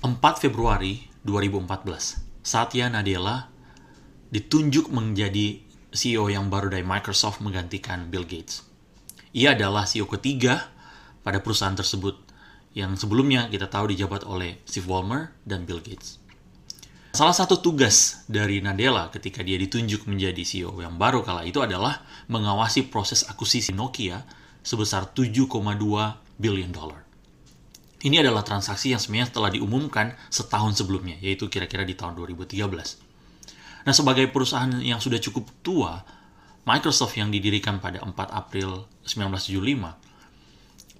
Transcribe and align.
4 0.00 0.16
Februari 0.40 1.12
2014, 1.28 2.40
Satya 2.40 2.88
Nadella 2.88 3.52
ditunjuk 4.32 4.88
menjadi 4.88 5.60
CEO 5.92 6.32
yang 6.32 6.48
baru 6.48 6.72
dari 6.72 6.80
Microsoft 6.80 7.44
menggantikan 7.44 8.08
Bill 8.08 8.24
Gates. 8.24 8.64
Ia 9.36 9.52
adalah 9.52 9.84
CEO 9.84 10.08
ketiga 10.08 10.72
pada 11.20 11.44
perusahaan 11.44 11.76
tersebut 11.76 12.16
yang 12.72 12.96
sebelumnya 12.96 13.52
kita 13.52 13.68
tahu 13.68 13.92
dijabat 13.92 14.24
oleh 14.24 14.64
Steve 14.64 14.88
Ballmer 14.88 15.36
dan 15.44 15.68
Bill 15.68 15.84
Gates. 15.84 16.16
Salah 17.12 17.36
satu 17.36 17.60
tugas 17.60 18.24
dari 18.24 18.64
Nadella 18.64 19.12
ketika 19.12 19.44
dia 19.44 19.60
ditunjuk 19.60 20.08
menjadi 20.08 20.40
CEO 20.40 20.80
yang 20.80 20.96
baru 20.96 21.20
kala 21.20 21.44
itu 21.44 21.60
adalah 21.60 22.00
mengawasi 22.32 22.88
proses 22.88 23.28
akuisisi 23.28 23.76
Nokia 23.76 24.24
sebesar 24.64 25.12
7,2 25.12 25.60
billion 26.40 26.72
dollar. 26.72 27.09
Ini 28.00 28.24
adalah 28.24 28.40
transaksi 28.40 28.96
yang 28.96 29.00
sebenarnya 29.00 29.28
telah 29.28 29.52
diumumkan 29.52 30.16
setahun 30.32 30.80
sebelumnya, 30.80 31.20
yaitu 31.20 31.52
kira-kira 31.52 31.84
di 31.84 31.92
tahun 31.92 32.16
2013. 32.16 32.64
Nah, 33.84 33.92
sebagai 33.92 34.24
perusahaan 34.32 34.72
yang 34.80 35.04
sudah 35.04 35.20
cukup 35.20 35.44
tua, 35.60 36.00
Microsoft 36.64 37.16
yang 37.20 37.28
didirikan 37.28 37.76
pada 37.76 38.00
4 38.00 38.12
April 38.32 38.88
1975, 39.04 40.00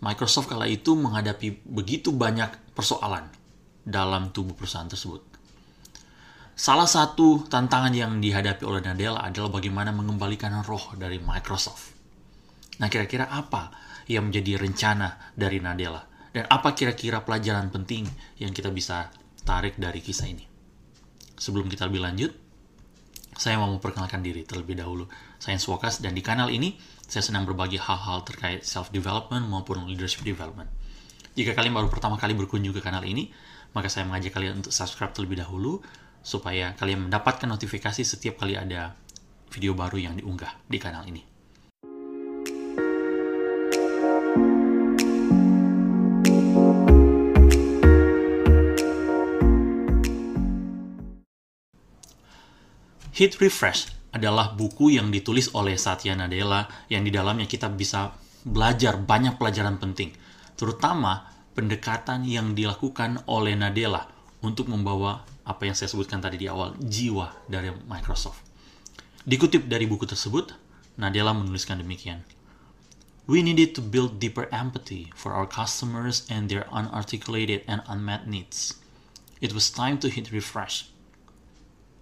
Microsoft 0.01 0.49
kala 0.49 0.69
itu 0.69 0.93
menghadapi 0.97 1.65
begitu 1.69 2.13
banyak 2.13 2.77
persoalan 2.77 3.29
dalam 3.85 4.33
tubuh 4.33 4.53
perusahaan 4.53 4.89
tersebut. 4.89 5.25
Salah 6.57 6.85
satu 6.85 7.49
tantangan 7.49 7.97
yang 7.97 8.21
dihadapi 8.21 8.61
oleh 8.69 8.85
Nadella 8.85 9.25
adalah 9.25 9.49
bagaimana 9.49 9.97
mengembalikan 9.97 10.61
roh 10.69 10.93
dari 11.01 11.17
Microsoft. 11.17 11.97
Nah, 12.81 12.93
kira-kira 12.93 13.33
apa 13.33 13.73
yang 14.05 14.29
menjadi 14.29 14.61
rencana 14.61 15.33
dari 15.33 15.61
Nadella? 15.65 16.10
Dan 16.31 16.47
apa 16.47 16.79
kira-kira 16.79 17.27
pelajaran 17.27 17.75
penting 17.75 18.07
yang 18.39 18.55
kita 18.55 18.71
bisa 18.71 19.11
tarik 19.43 19.75
dari 19.79 19.99
kisah 19.99 20.31
ini? 20.31 20.47
Sebelum 21.35 21.67
kita 21.67 21.91
lebih 21.91 22.07
lanjut, 22.07 22.31
saya 23.35 23.59
mau 23.59 23.73
memperkenalkan 23.73 24.21
diri 24.21 24.47
terlebih 24.47 24.79
dahulu. 24.79 25.09
Saya 25.41 25.57
Swokas 25.59 25.99
dan 26.05 26.15
di 26.15 26.23
kanal 26.23 26.53
ini 26.53 26.77
saya 27.09 27.25
senang 27.25 27.49
berbagi 27.49 27.81
hal-hal 27.81 28.23
terkait 28.23 28.63
self-development 28.63 29.49
maupun 29.49 29.89
leadership 29.89 30.23
development. 30.23 30.71
Jika 31.35 31.57
kalian 31.57 31.75
baru 31.75 31.89
pertama 31.89 32.21
kali 32.21 32.37
berkunjung 32.37 32.75
ke 32.77 32.83
kanal 32.85 33.03
ini, 33.07 33.33
maka 33.73 33.89
saya 33.89 34.07
mengajak 34.07 34.35
kalian 34.35 34.61
untuk 34.61 34.75
subscribe 34.75 35.15
terlebih 35.15 35.41
dahulu 35.41 35.81
supaya 36.21 36.77
kalian 36.77 37.09
mendapatkan 37.09 37.49
notifikasi 37.49 38.05
setiap 38.05 38.45
kali 38.45 38.59
ada 38.59 38.93
video 39.49 39.73
baru 39.73 39.99
yang 39.99 40.15
diunggah 40.21 40.69
di 40.69 40.79
kanal 40.79 41.07
ini. 41.09 41.30
Hit 53.21 53.37
Refresh 53.37 53.93
adalah 54.17 54.57
buku 54.57 54.97
yang 54.97 55.13
ditulis 55.13 55.53
oleh 55.53 55.77
Satya 55.77 56.17
Nadella 56.17 56.65
yang 56.89 57.05
di 57.05 57.13
dalamnya 57.13 57.45
kita 57.45 57.69
bisa 57.69 58.17
belajar 58.49 58.97
banyak 58.97 59.37
pelajaran 59.37 59.77
penting, 59.77 60.17
terutama 60.57 61.29
pendekatan 61.53 62.25
yang 62.25 62.57
dilakukan 62.57 63.21
oleh 63.29 63.53
Nadella 63.61 64.09
untuk 64.41 64.73
membawa 64.73 65.21
apa 65.45 65.69
yang 65.69 65.77
saya 65.77 65.93
sebutkan 65.93 66.25
tadi 66.25 66.41
di 66.41 66.49
awal, 66.49 66.73
jiwa 66.81 67.45
dari 67.45 67.69
Microsoft. 67.85 68.41
Dikutip 69.29 69.69
dari 69.69 69.85
buku 69.85 70.09
tersebut, 70.09 70.57
Nadella 70.97 71.37
menuliskan 71.37 71.77
demikian. 71.77 72.25
We 73.29 73.45
needed 73.45 73.77
to 73.77 73.85
build 73.85 74.17
deeper 74.17 74.49
empathy 74.49 75.13
for 75.13 75.37
our 75.37 75.45
customers 75.45 76.25
and 76.33 76.49
their 76.49 76.65
unarticulated 76.73 77.69
and 77.69 77.85
unmet 77.85 78.25
needs. 78.25 78.81
It 79.45 79.53
was 79.53 79.69
time 79.69 80.01
to 80.01 80.09
hit 80.09 80.33
refresh 80.33 80.89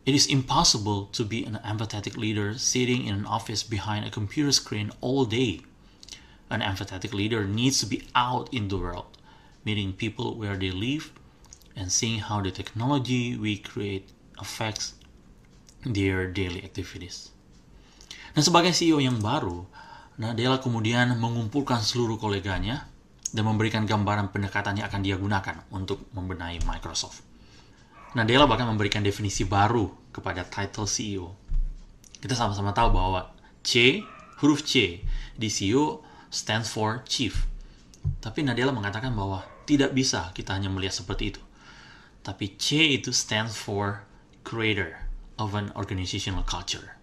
It 0.08 0.16
is 0.16 0.24
impossible 0.24 1.12
to 1.12 1.20
be 1.20 1.44
an 1.44 1.60
empathetic 1.60 2.16
leader 2.16 2.56
sitting 2.56 3.04
in 3.04 3.12
an 3.12 3.28
office 3.28 3.60
behind 3.60 4.08
a 4.08 4.10
computer 4.10 4.48
screen 4.56 4.88
all 5.04 5.28
day. 5.28 5.60
An 6.48 6.64
empathetic 6.64 7.12
leader 7.12 7.44
needs 7.44 7.76
to 7.80 7.86
be 7.86 8.08
out 8.16 8.48
in 8.48 8.72
the 8.72 8.80
world, 8.80 9.20
meeting 9.68 9.92
people 9.92 10.32
where 10.32 10.56
they 10.56 10.72
live, 10.72 11.12
and 11.76 11.92
seeing 11.92 12.24
how 12.24 12.40
the 12.40 12.48
technology 12.48 13.36
we 13.36 13.60
create 13.60 14.08
affects 14.40 14.96
their 15.84 16.24
daily 16.24 16.64
activities. 16.64 17.28
Dan 18.32 18.40
sebagai 18.40 18.72
CEO 18.72 19.04
yang 19.04 19.20
baru, 19.20 19.68
Nadella 20.16 20.56
kemudian 20.56 21.20
mengumpulkan 21.20 21.84
seluruh 21.84 22.16
koleganya 22.16 22.88
dan 23.28 23.44
memberikan 23.44 23.84
gambaran 23.84 24.32
pendekatan 24.32 24.80
yang 24.80 24.88
akan 24.88 25.04
dia 25.04 25.20
gunakan 25.20 25.68
untuk 25.68 26.08
membenahi 26.16 26.64
Microsoft. 26.64 27.27
Nadella 28.18 28.50
bahkan 28.50 28.66
memberikan 28.66 29.06
definisi 29.06 29.46
baru 29.46 29.86
kepada 30.10 30.42
title 30.42 30.90
CEO. 30.90 31.38
Kita 32.18 32.34
sama-sama 32.34 32.74
tahu 32.74 32.90
bahwa 32.90 33.30
C, 33.62 34.02
huruf 34.42 34.66
C 34.66 34.98
di 35.38 35.46
CEO 35.46 36.02
stands 36.26 36.66
for 36.66 37.06
Chief. 37.06 37.46
Tapi 38.18 38.42
Nadella 38.42 38.74
mengatakan 38.74 39.14
bahwa 39.14 39.46
tidak 39.70 39.94
bisa 39.94 40.34
kita 40.34 40.58
hanya 40.58 40.66
melihat 40.66 40.98
seperti 40.98 41.30
itu. 41.30 41.42
Tapi 42.26 42.58
C 42.58 42.98
itu 42.98 43.14
stands 43.14 43.54
for 43.54 44.02
Creator 44.42 44.98
of 45.38 45.54
an 45.54 45.70
Organizational 45.78 46.42
Culture. 46.42 46.98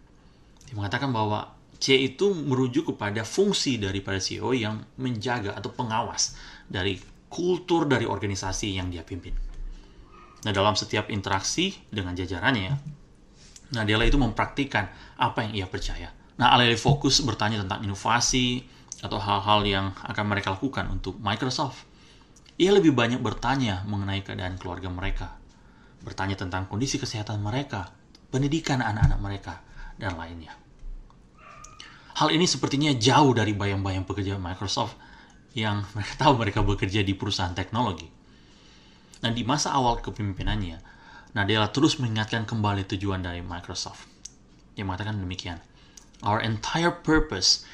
Dia 0.67 0.75
mengatakan 0.75 1.15
bahwa 1.15 1.55
C 1.79 1.95
itu 1.95 2.35
merujuk 2.35 2.91
kepada 2.91 3.23
fungsi 3.23 3.79
daripada 3.79 4.19
CEO 4.19 4.51
yang 4.51 4.83
menjaga 4.99 5.55
atau 5.55 5.71
pengawas 5.71 6.35
dari 6.67 6.99
kultur 7.31 7.87
dari 7.87 8.03
organisasi 8.03 8.75
yang 8.75 8.91
dia 8.91 9.07
pimpin. 9.07 9.44
Nah, 10.45 10.53
dalam 10.53 10.78
setiap 10.78 11.09
interaksi 11.09 11.73
dengan 11.89 12.13
jajarannya, 12.13 12.78
Nadella 13.73 14.06
itu 14.06 14.22
mempraktikkan 14.22 14.88
apa 15.17 15.41
yang 15.41 15.51
ia 15.57 15.66
percaya. 15.66 16.13
Nah, 16.38 16.53
alih-alih 16.53 16.78
fokus 16.78 17.17
bertanya 17.25 17.66
tentang 17.66 17.81
inovasi 17.81 18.61
atau 19.01 19.17
hal-hal 19.17 19.66
yang 19.66 19.85
akan 20.06 20.25
mereka 20.29 20.53
lakukan 20.53 20.85
untuk 20.94 21.17
Microsoft, 21.17 21.89
ia 22.61 22.72
lebih 22.72 22.94
banyak 22.94 23.19
bertanya 23.19 23.83
mengenai 23.89 24.22
keadaan 24.22 24.56
keluarga 24.61 24.88
mereka, 24.88 25.28
bertanya 26.06 26.38
tentang 26.38 26.69
kondisi 26.69 27.01
kesehatan 27.01 27.41
mereka, 27.41 27.89
pendidikan 28.29 28.79
anak-anak 28.85 29.19
mereka, 29.19 29.53
dan 29.97 30.16
lainnya. 30.16 30.53
Hal 32.16 32.31
ini 32.31 32.47
sepertinya 32.47 32.95
jauh 32.95 33.35
dari 33.35 33.51
bayang-bayang 33.51 34.07
pekerja 34.07 34.39
Microsoft 34.39 34.95
yang 35.51 35.83
mereka 35.95 36.13
tahu 36.16 36.33
mereka 36.39 36.59
bekerja 36.63 37.03
di 37.03 37.12
perusahaan 37.12 37.51
teknologi. 37.51 38.07
Nah, 39.25 39.34
di 39.34 39.41
masa 39.41 39.74
awal 39.74 40.06
kepemimpinannya, 40.06 40.78
Nadella 41.34 41.74
terus 41.74 41.97
mengingatkan 41.97 42.46
kembali 42.46 42.86
tujuan 42.94 43.25
dari 43.25 43.41
Microsoft. 43.41 44.06
Dia 44.78 44.86
mengatakan 44.86 45.18
demikian. 45.18 45.58
Our 46.22 46.38
entire 46.46 46.94
purpose 46.94 47.66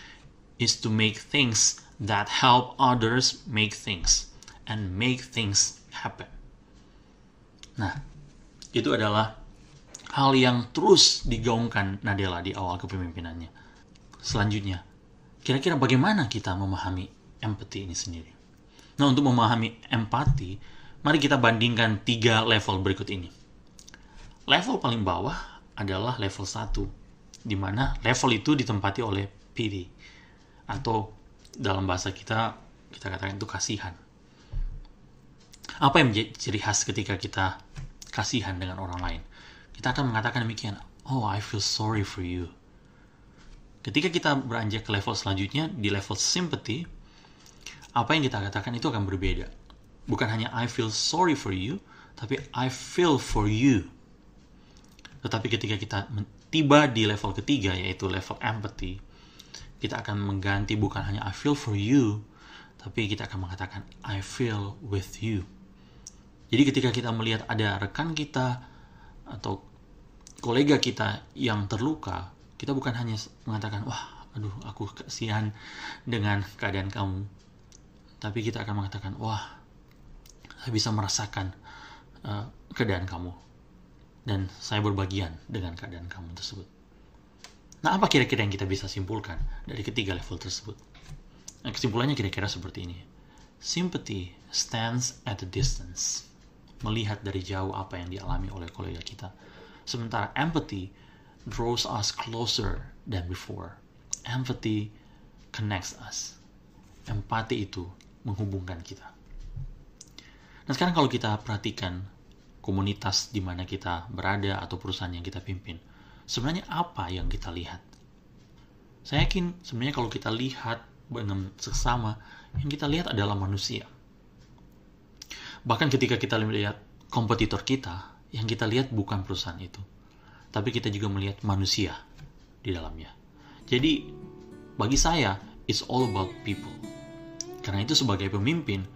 is 0.63 0.79
to 0.79 0.87
make 0.87 1.19
things 1.19 1.83
that 1.99 2.39
help 2.39 2.79
others 2.79 3.43
make 3.43 3.75
things 3.75 4.31
and 4.63 4.95
make 4.95 5.27
things 5.27 5.83
happen. 5.91 6.31
Nah, 7.75 7.99
itu 8.71 8.95
adalah 8.95 9.35
hal 10.15 10.31
yang 10.31 10.71
terus 10.71 11.27
digaungkan 11.27 11.99
Nadella 11.99 12.39
di 12.39 12.55
awal 12.55 12.79
kepemimpinannya. 12.79 13.51
Selanjutnya, 14.23 14.87
kira-kira 15.43 15.75
bagaimana 15.75 16.31
kita 16.31 16.55
memahami 16.55 17.11
empati 17.43 17.83
ini 17.83 17.95
sendiri? 17.97 18.31
Nah, 19.03 19.11
untuk 19.11 19.27
memahami 19.27 19.83
empati, 19.91 20.79
Mari 21.01 21.17
kita 21.17 21.41
bandingkan 21.41 22.05
tiga 22.05 22.45
level 22.45 22.85
berikut 22.85 23.09
ini. 23.09 23.25
Level 24.45 24.77
paling 24.77 25.01
bawah 25.01 25.33
adalah 25.73 26.21
level 26.21 26.45
1, 26.45 26.77
di 27.41 27.57
mana 27.57 27.97
level 28.05 28.29
itu 28.37 28.53
ditempati 28.53 29.01
oleh 29.01 29.25
pity, 29.25 29.89
atau 30.69 31.09
dalam 31.57 31.89
bahasa 31.89 32.13
kita, 32.13 32.53
kita 32.93 33.09
katakan 33.09 33.33
itu 33.33 33.49
kasihan. 33.49 33.97
Apa 35.81 36.05
yang 36.05 36.13
menjadi 36.13 36.37
ciri 36.37 36.61
khas 36.61 36.85
ketika 36.85 37.17
kita 37.17 37.57
kasihan 38.13 38.53
dengan 38.61 38.77
orang 38.77 39.01
lain? 39.01 39.21
Kita 39.73 39.97
akan 39.97 40.13
mengatakan 40.13 40.45
demikian, 40.45 40.77
oh 41.09 41.25
I 41.25 41.41
feel 41.41 41.65
sorry 41.65 42.05
for 42.05 42.21
you. 42.21 42.53
Ketika 43.81 44.13
kita 44.13 44.37
beranjak 44.37 44.85
ke 44.85 44.93
level 44.93 45.17
selanjutnya, 45.17 45.65
di 45.73 45.89
level 45.89 46.13
sympathy, 46.13 46.85
apa 47.97 48.13
yang 48.13 48.21
kita 48.21 48.37
katakan 48.37 48.77
itu 48.77 48.85
akan 48.85 49.09
berbeda 49.09 49.49
bukan 50.11 50.27
hanya 50.27 50.51
I 50.51 50.67
feel 50.67 50.91
sorry 50.91 51.39
for 51.39 51.55
you, 51.55 51.79
tapi 52.19 52.43
I 52.51 52.67
feel 52.67 53.15
for 53.15 53.47
you. 53.47 53.87
Tetapi 55.23 55.47
ketika 55.47 55.79
kita 55.79 55.97
tiba 56.51 56.91
di 56.91 57.07
level 57.07 57.31
ketiga, 57.31 57.71
yaitu 57.71 58.11
level 58.11 58.35
empathy, 58.43 58.99
kita 59.79 60.03
akan 60.03 60.19
mengganti 60.19 60.75
bukan 60.75 60.99
hanya 61.07 61.23
I 61.23 61.31
feel 61.31 61.55
for 61.55 61.79
you, 61.79 62.27
tapi 62.75 63.07
kita 63.07 63.31
akan 63.31 63.47
mengatakan 63.47 63.87
I 64.03 64.19
feel 64.19 64.75
with 64.83 65.23
you. 65.23 65.47
Jadi 66.51 66.67
ketika 66.67 66.89
kita 66.91 67.15
melihat 67.15 67.47
ada 67.47 67.79
rekan 67.79 68.11
kita 68.11 68.67
atau 69.23 69.63
kolega 70.43 70.75
kita 70.83 71.23
yang 71.37 71.71
terluka, 71.71 72.35
kita 72.59 72.75
bukan 72.75 72.91
hanya 72.97 73.15
mengatakan, 73.47 73.87
wah, 73.87 74.27
aduh, 74.35 74.51
aku 74.67 74.91
kasihan 74.91 75.55
dengan 76.03 76.43
keadaan 76.59 76.91
kamu. 76.91 77.23
Tapi 78.19 78.43
kita 78.43 78.67
akan 78.67 78.83
mengatakan, 78.83 79.15
wah, 79.15 79.60
bisa 80.69 80.93
merasakan 80.93 81.49
uh, 82.21 82.45
keadaan 82.77 83.09
kamu 83.09 83.33
dan 84.21 84.45
saya 84.61 84.85
berbagian 84.85 85.33
dengan 85.49 85.73
keadaan 85.73 86.05
kamu 86.05 86.37
tersebut. 86.37 86.67
Nah, 87.81 87.97
apa 87.97 88.05
kira-kira 88.05 88.45
yang 88.45 88.53
kita 88.53 88.69
bisa 88.69 88.85
simpulkan 88.85 89.41
dari 89.65 89.81
ketiga 89.81 90.13
level 90.13 90.37
tersebut? 90.37 90.77
Nah, 91.65 91.73
kesimpulannya 91.73 92.13
kira-kira 92.13 92.45
seperti 92.45 92.85
ini. 92.85 92.97
Sympathy 93.57 94.37
stands 94.53 95.17
at 95.25 95.41
a 95.41 95.49
distance. 95.49 96.29
Melihat 96.85 97.25
dari 97.25 97.41
jauh 97.41 97.73
apa 97.73 97.97
yang 97.97 98.13
dialami 98.13 98.53
oleh 98.53 98.69
kolega 98.69 99.01
kita. 99.01 99.33
Sementara 99.85 100.29
empathy 100.37 100.93
draws 101.49 101.89
us 101.89 102.13
closer 102.13 102.85
than 103.09 103.25
before. 103.25 103.81
Empathy 104.29 104.93
connects 105.49 105.97
us. 106.05 106.37
Empati 107.09 107.65
itu 107.65 107.89
menghubungkan 108.21 108.81
kita. 108.85 109.09
Nah 110.71 110.79
sekarang 110.79 110.95
kalau 110.95 111.11
kita 111.11 111.35
perhatikan 111.43 111.99
komunitas 112.63 113.35
di 113.35 113.43
mana 113.43 113.67
kita 113.67 114.07
berada 114.07 114.55
atau 114.63 114.79
perusahaan 114.79 115.11
yang 115.11 115.19
kita 115.19 115.43
pimpin, 115.43 115.75
sebenarnya 116.23 116.63
apa 116.71 117.11
yang 117.11 117.27
kita 117.27 117.51
lihat? 117.51 117.83
Saya 119.03 119.27
yakin 119.27 119.59
sebenarnya 119.67 119.99
kalau 119.99 120.07
kita 120.07 120.31
lihat 120.31 120.79
dengan 121.11 121.51
seksama, 121.59 122.15
yang 122.55 122.71
kita 122.71 122.87
lihat 122.87 123.11
adalah 123.11 123.35
manusia. 123.35 123.83
Bahkan 125.67 125.91
ketika 125.91 126.15
kita 126.15 126.39
melihat 126.39 126.79
kompetitor 127.11 127.67
kita, 127.67 128.23
yang 128.31 128.47
kita 128.47 128.63
lihat 128.63 128.95
bukan 128.95 129.27
perusahaan 129.27 129.59
itu, 129.59 129.83
tapi 130.55 130.71
kita 130.71 130.87
juga 130.87 131.11
melihat 131.11 131.43
manusia 131.43 131.99
di 132.63 132.71
dalamnya. 132.71 133.11
Jadi, 133.67 134.07
bagi 134.79 134.95
saya, 134.95 135.35
it's 135.67 135.83
all 135.91 136.07
about 136.07 136.31
people. 136.47 136.71
Karena 137.59 137.83
itu 137.83 137.91
sebagai 137.91 138.31
pemimpin, 138.31 138.87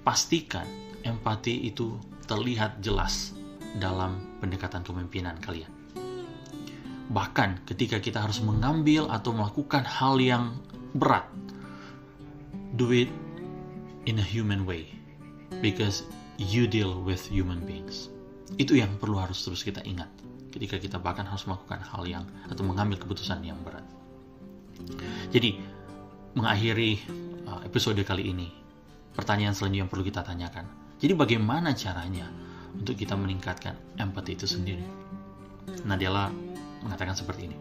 pastikan 0.00 0.88
empati 1.04 1.68
itu 1.68 1.96
terlihat 2.26 2.82
jelas 2.84 3.34
dalam 3.78 4.18
pendekatan 4.38 4.82
kepemimpinan 4.82 5.38
kalian. 5.38 5.70
Bahkan 7.10 7.66
ketika 7.66 7.98
kita 7.98 8.22
harus 8.22 8.38
mengambil 8.38 9.10
atau 9.10 9.34
melakukan 9.34 9.82
hal 9.82 10.22
yang 10.22 10.54
berat, 10.94 11.26
do 12.78 12.94
it 12.94 13.10
in 14.06 14.22
a 14.22 14.26
human 14.26 14.62
way 14.62 14.86
because 15.58 16.06
you 16.38 16.70
deal 16.70 17.02
with 17.02 17.20
human 17.26 17.58
beings. 17.66 18.08
Itu 18.58 18.78
yang 18.78 18.94
perlu 18.98 19.18
harus 19.18 19.42
terus 19.42 19.66
kita 19.66 19.82
ingat 19.82 20.10
ketika 20.50 20.78
kita 20.78 20.98
bahkan 20.98 21.26
harus 21.26 21.46
melakukan 21.46 21.78
hal 21.82 22.02
yang 22.06 22.24
atau 22.50 22.62
mengambil 22.66 22.98
keputusan 22.98 23.42
yang 23.46 23.58
berat. 23.62 23.86
Jadi, 25.30 25.62
mengakhiri 26.34 26.98
uh, 27.46 27.62
episode 27.62 28.00
kali 28.02 28.34
ini, 28.34 28.50
pertanyaan 29.14 29.54
selanjutnya 29.54 29.86
yang 29.86 29.90
perlu 29.90 30.04
kita 30.06 30.26
tanyakan. 30.26 30.66
Jadi 31.00 31.16
bagaimana 31.16 31.72
caranya 31.72 32.28
untuk 32.76 33.00
kita 33.00 33.16
meningkatkan 33.16 33.72
empati 33.96 34.36
itu 34.36 34.44
sendiri? 34.44 34.84
Nadella 35.88 36.28
mengatakan 36.84 37.16
seperti 37.16 37.48
ini. 37.48 37.56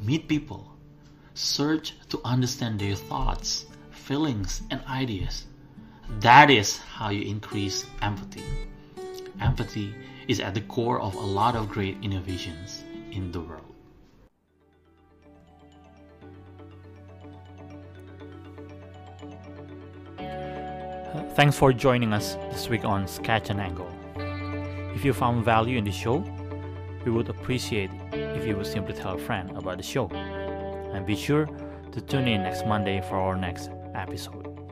Meet 0.00 0.24
people. 0.24 0.64
Search 1.36 1.92
to 2.08 2.16
understand 2.24 2.80
their 2.80 2.96
thoughts, 2.96 3.68
feelings, 3.92 4.64
and 4.72 4.80
ideas. 4.88 5.44
That 6.24 6.48
is 6.48 6.80
how 6.80 7.12
you 7.12 7.28
increase 7.28 7.84
empathy. 8.00 8.44
Empathy 9.36 9.92
is 10.32 10.40
at 10.40 10.56
the 10.56 10.64
core 10.64 10.96
of 10.96 11.12
a 11.12 11.20
lot 11.20 11.52
of 11.52 11.68
great 11.68 12.00
innovations 12.00 12.80
in 13.12 13.28
the 13.28 13.44
world. 13.44 13.65
Thanks 21.34 21.56
for 21.56 21.72
joining 21.72 22.12
us 22.12 22.34
this 22.50 22.68
week 22.68 22.84
on 22.84 23.06
Sketch 23.06 23.50
and 23.50 23.60
Angle. 23.60 23.90
If 24.94 25.04
you 25.04 25.12
found 25.12 25.44
value 25.44 25.78
in 25.78 25.84
the 25.84 25.92
show, 25.92 26.24
we 27.04 27.12
would 27.12 27.28
appreciate 27.28 27.90
if 28.12 28.46
you 28.46 28.56
would 28.56 28.66
simply 28.66 28.94
tell 28.94 29.14
a 29.14 29.18
friend 29.18 29.50
about 29.56 29.76
the 29.76 29.82
show. 29.82 30.08
And 30.08 31.06
be 31.06 31.16
sure 31.16 31.46
to 31.92 32.00
tune 32.00 32.28
in 32.28 32.42
next 32.42 32.66
Monday 32.66 33.00
for 33.00 33.16
our 33.16 33.36
next 33.36 33.70
episode. 33.94 34.65